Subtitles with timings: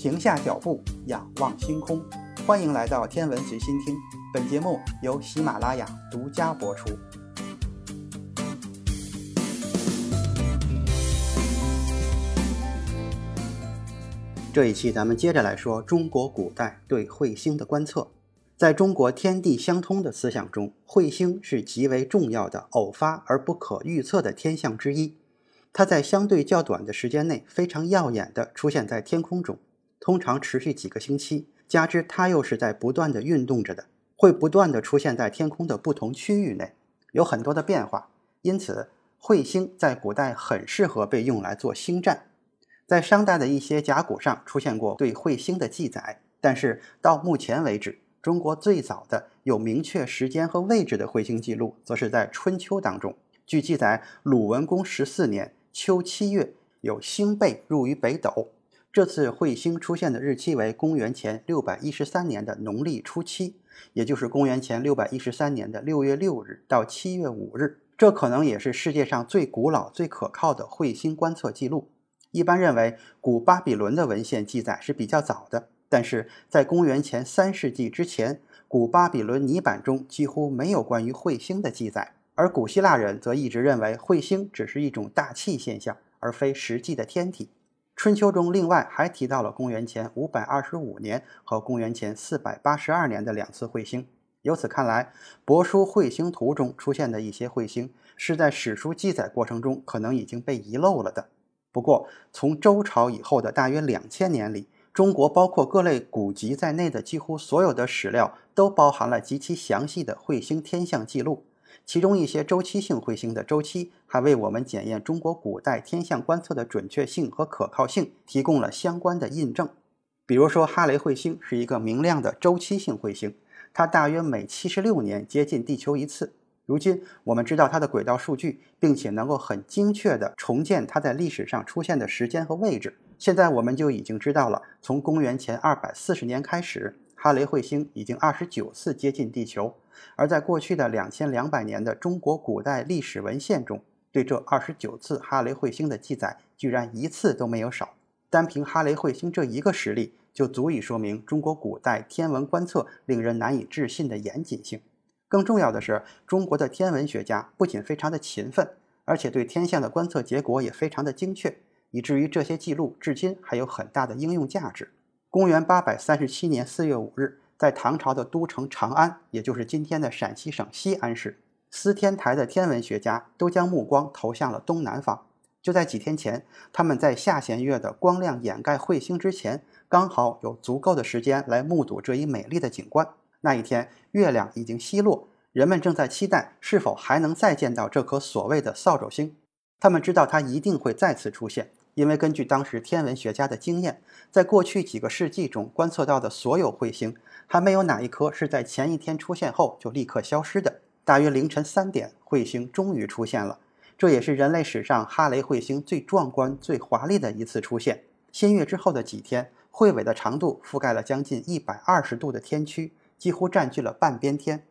[0.00, 2.02] 停下脚步，仰望星空。
[2.46, 3.94] 欢迎来到天文随心听，
[4.32, 6.88] 本节目由喜马拉雅独家播出。
[14.54, 18.08] 这一期咱们接着来说中国古代对彗星的观测。
[18.56, 25.18] 在中国天地相通的思想中，彗星是极为重要的偶发而不可预测的天象之一。
[25.74, 29.58] 它在相对较短的时间内非常耀眼地出现在天空中，
[30.00, 33.84] 通常持续几个星期，加之它又是在不断地运动着的，
[34.16, 36.72] 会不断地出现在天空的不同区域内，
[37.12, 38.08] 有很多的变化。
[38.42, 38.88] 因此，
[39.20, 42.24] 彗星在古代很适合被用来做星战。
[42.86, 53.14] 在商代的一些甲骨上出现过对彗星的记载，但是到目前为止，中国最早的有明确时间和位置的彗星记录，则是在春秋当中。
[53.46, 55.54] 据记载，鲁文公十四年。
[55.72, 58.48] 秋七月，有星背入于北斗。
[58.92, 63.54] 这次彗星出现的日期为公元前六百一十三年的农历初七，
[63.92, 67.78] 也就是公元前六百一十三年的六月六日到七月五日。
[67.96, 71.88] 这可能也是世界上最古老、最可靠的彗星观测记录。
[72.32, 82.14] 一般认为，古巴比伦的文献记载是比较早的，但是在公元前三世纪之前，古巴比伦泥板中几乎没有关于彗星的记载。
[82.34, 87.50] 而古希腊人则一直认为彗星只是一种大气现象，而非实际的天体。
[88.02, 94.06] 春秋中另外还提到了公元前五百二十五年和公元前四百八十二年的两次彗星。
[94.40, 95.12] 由此看来，
[95.46, 101.28] 《帛书彗星图》中出现的一些彗星是在史书记载过程中可能已经被遗漏了的。
[101.70, 111.44] 不过，从周朝以后的大约两千年里，中国包括各类古籍在内的几乎所有的史料都包含了极其详细的彗星天象记录。
[111.84, 119.68] 其中一些周期性彗星的周期，还为我们检验中国古代天象观测的准确性和可靠性提供了相关的印证。
[120.26, 123.34] 比如说，哈雷彗星是一个明亮的周期性彗星，
[123.74, 126.34] 它大约每七十六年接近地球一次。
[126.66, 132.96] 如今我们知道它的轨道数据，并且能够很精确地重建它在历史上出现的时间和位置。
[133.18, 136.96] 现在我们就已经知道了，从公元前二百四十年开始。
[137.16, 139.74] 哈雷彗星已经二十九次接近地球，
[140.16, 147.94] 而在过去的两千两百年的中国古代历史文献中，对这二十九次哈雷彗星的记载居然一次都没有少。
[148.28, 154.80] 单凭哈雷彗星这一个实例，就足以说明中国古代天文观测令人难以置信的严谨性。
[155.28, 158.68] 更重要的是，中国的天文学家不仅非常的勤奋，
[159.04, 161.58] 而且对天象的观测结果也非常的精确，
[161.90, 164.90] 以至于这些记录至今还有很大的应用价值。
[165.28, 175.26] 公元八百三十七年四月五日，在唐朝的都城长安，也就是今天的陕西省西安市，司天台的天文学家都将目光投向了东南方。
[175.60, 183.06] 就在几天前，他们在下弦月的光亮掩盖彗星之前，刚好有足够的时间来目睹这一美丽的景观。
[183.42, 189.36] 那一天，月亮已经西落，人们正在期待是否还能再见到这颗所谓的扫帚星。
[189.78, 191.72] 他们知道它一定会再次出现。
[191.94, 197.14] 因为根据当时天文学家的经验，在过去几个世纪中观测到的所有彗星，
[197.46, 200.80] 还没有哪一颗是在前一天出现后就立刻消失的。
[201.04, 203.58] 大约凌晨三点，彗星终于出现了，
[203.98, 208.04] 这也是人类史上哈雷彗星最壮观、最华丽的一次出现。
[208.30, 214.62] 新月之后的几天，彗尾的长度覆盖了将近一百二十度的天区，几乎占据了半边天。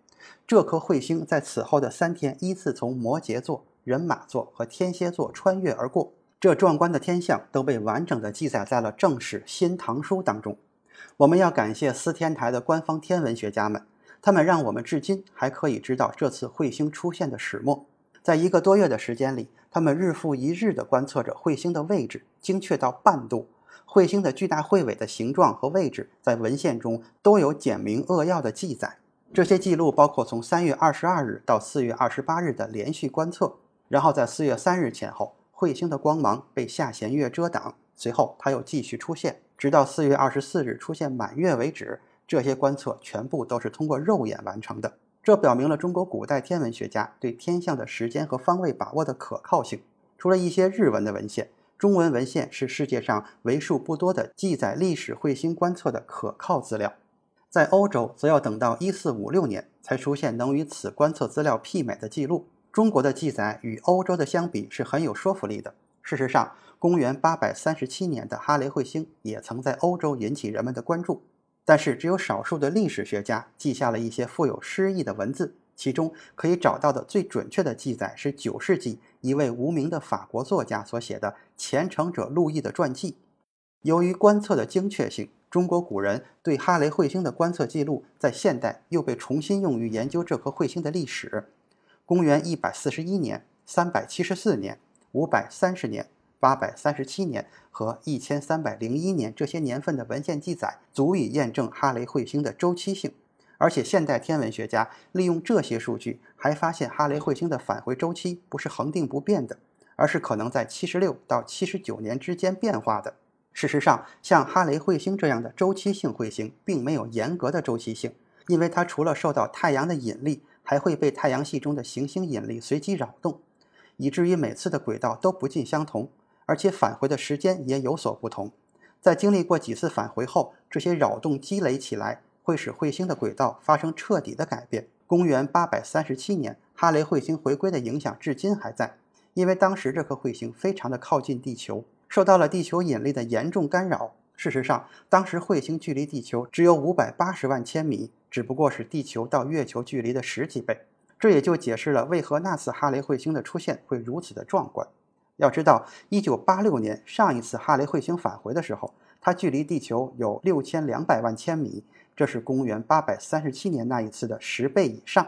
[0.47, 6.13] 这颗彗星在此后的三天依次从摩羯座、人马座和天蝎座穿越而过。
[6.39, 10.57] 这壮观的天象都被完整的记载在了正史《新唐书》当中。
[11.17, 13.85] 我们要感谢司天台的官方天文学家们，
[14.22, 17.85] 他们让我们至今还可以知道这次彗星出现的始末。
[18.23, 23.50] 在一个多月的时间里，他们日复一日地观测着彗星的位置，精确到半度。
[23.85, 29.00] 彗星的巨大彗尾的形状和位置在文献中都有简明扼要的记载。
[29.33, 33.57] 这些记录包括从三月二十二日到四月二十八日的连续观测，
[33.89, 35.35] 然后在四月三日前后。
[35.59, 42.00] 彗星的光芒被下弦月遮挡，随后它又继续出现，直到四月二十四日出现满月为止。
[42.25, 49.81] 这些观测全部都是通过肉眼完成的，这表明了中国古代天文学家对天象的时间和方位把握的可靠性。
[50.17, 56.94] 除了一些日文的文献，中文文献是世界上为数不多的记载历史彗星观测的可靠资料。
[57.50, 62.45] 在欧洲，则要等到一四五六年才出现能与此观测资料媲美的记录。
[62.79, 65.75] 中国的记载与欧洲的相比是很有说服力的。
[66.01, 71.21] 事实上，公元八百三十七年的哈雷彗星也曾在欧洲引起人们的关注，
[71.65, 75.55] 但是只有少数的历史学家记下了一些富有诗意的文字。
[75.75, 83.11] 其中可以找到的最准确的记载是九世纪一位无名的法国作家所写的《虔诚者路易的传记》。
[83.81, 91.49] 由于观测的精确性，中国古人对哈雷彗星的观测记录在现代又被重新用于研究这颗彗星的历史。
[92.09, 94.79] 公元一百四十一年、三百七十四年、
[95.11, 96.09] 五百三十年、
[96.39, 103.13] 八百三十七年和一千三百零一年这些年份的文献记载，足以验证哈雷彗星的周期性。
[103.59, 109.59] 而且，现代天文学家利用这些数据，还发现哈雷彗星的返回周期不是恒定不变的，
[109.95, 113.13] 而是可能在七十六到七十九年之间变化的。
[113.53, 118.15] 事实上，像哈雷彗星这样的周期性彗星，并没有严格的周期性，
[118.47, 123.39] 因为它除了受到太阳的引力，还会被太阳系中的行星引力随机扰动，
[123.98, 126.12] 以至于每次的轨道都不尽相同，
[126.45, 128.51] 而且返回的时间也有所不同。
[129.01, 132.21] 在经历过几次返回后，这些扰动积累起来。
[132.44, 134.88] 会使彗星的轨道发生彻底的改变。
[135.07, 138.98] 公元八百三十七年，哈雷彗星回归的影响至今还在，
[139.33, 144.13] 因为当时这颗彗星非常的靠近地球，受到了地球引力的严重干扰。
[144.36, 150.81] 事实上，当时彗星距离地球只有五百八十万千米，只不过是地球到月球距离的十几倍。
[151.19, 154.87] 这也就解释了为何那次哈雷彗星的出现会如此的壮观。
[155.37, 161.83] 要知道，一九八六年上一次哈雷彗星返回的时候，它距离地球有六千两百万千米。
[162.15, 165.25] 这是公元八百三十七年那一次的十倍以上。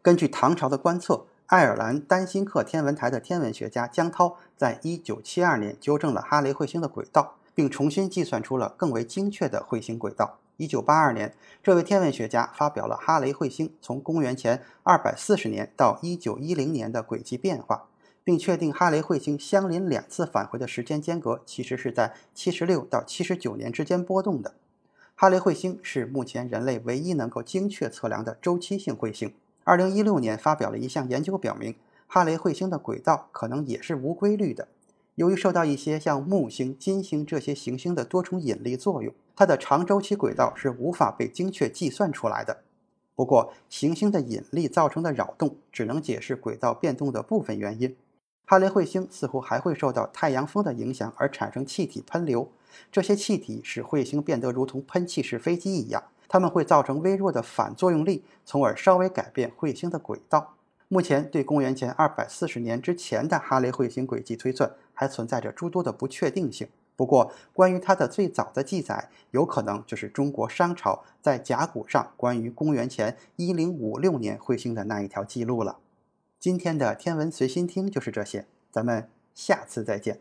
[0.00, 10.38] 根据唐朝的观测，爱尔兰丹辛克天文台的天文学家江涛在一九七二年纠正了哈雷彗星的轨道，并重新计算出了更为精确的彗星轨道。
[10.56, 17.88] 一九八二年，这位天文学家发表了哈雷彗星从公元前二百四十年到一九一零年的轨迹变化，
[18.22, 24.54] 并确定哈雷彗星相邻两次返回的时间间隔其实是在七十六到七十九年之间波动的。
[25.14, 29.34] 哈雷彗星是目前人类唯一能够精确测量的周期性彗星。
[29.64, 31.76] 二零一六年发表了一项研究，表明
[32.06, 34.68] 哈雷彗星的轨道可能也是无规律的。
[35.14, 42.62] 由于受到一些像木星、金星这些行星的多重引力作用，它的长周期轨道是无法被精确计算出来的。
[43.14, 47.94] 不过，行星的引力造成的扰动只能解释轨道变动的部分原因。
[48.46, 52.50] 哈雷彗星似乎还会受到太阳风的影响而产生气体喷流。
[52.90, 60.54] 这些气体使彗星变得如同喷气式飞机一样，它们会造成微弱的反作用力，从而稍微改变彗星的轨道。
[60.88, 66.68] 目前对公元前二百四十年之前的哈雷彗星轨迹推算还存在着诸多的不确定性。
[66.94, 75.78] 不过，关于它的最早的记载，有可能就是中国商朝在甲骨上关于公元前一零五六年彗星的那一条记录了。
[76.38, 80.20] 今天的天文随心听就是这些，咱们下次再见。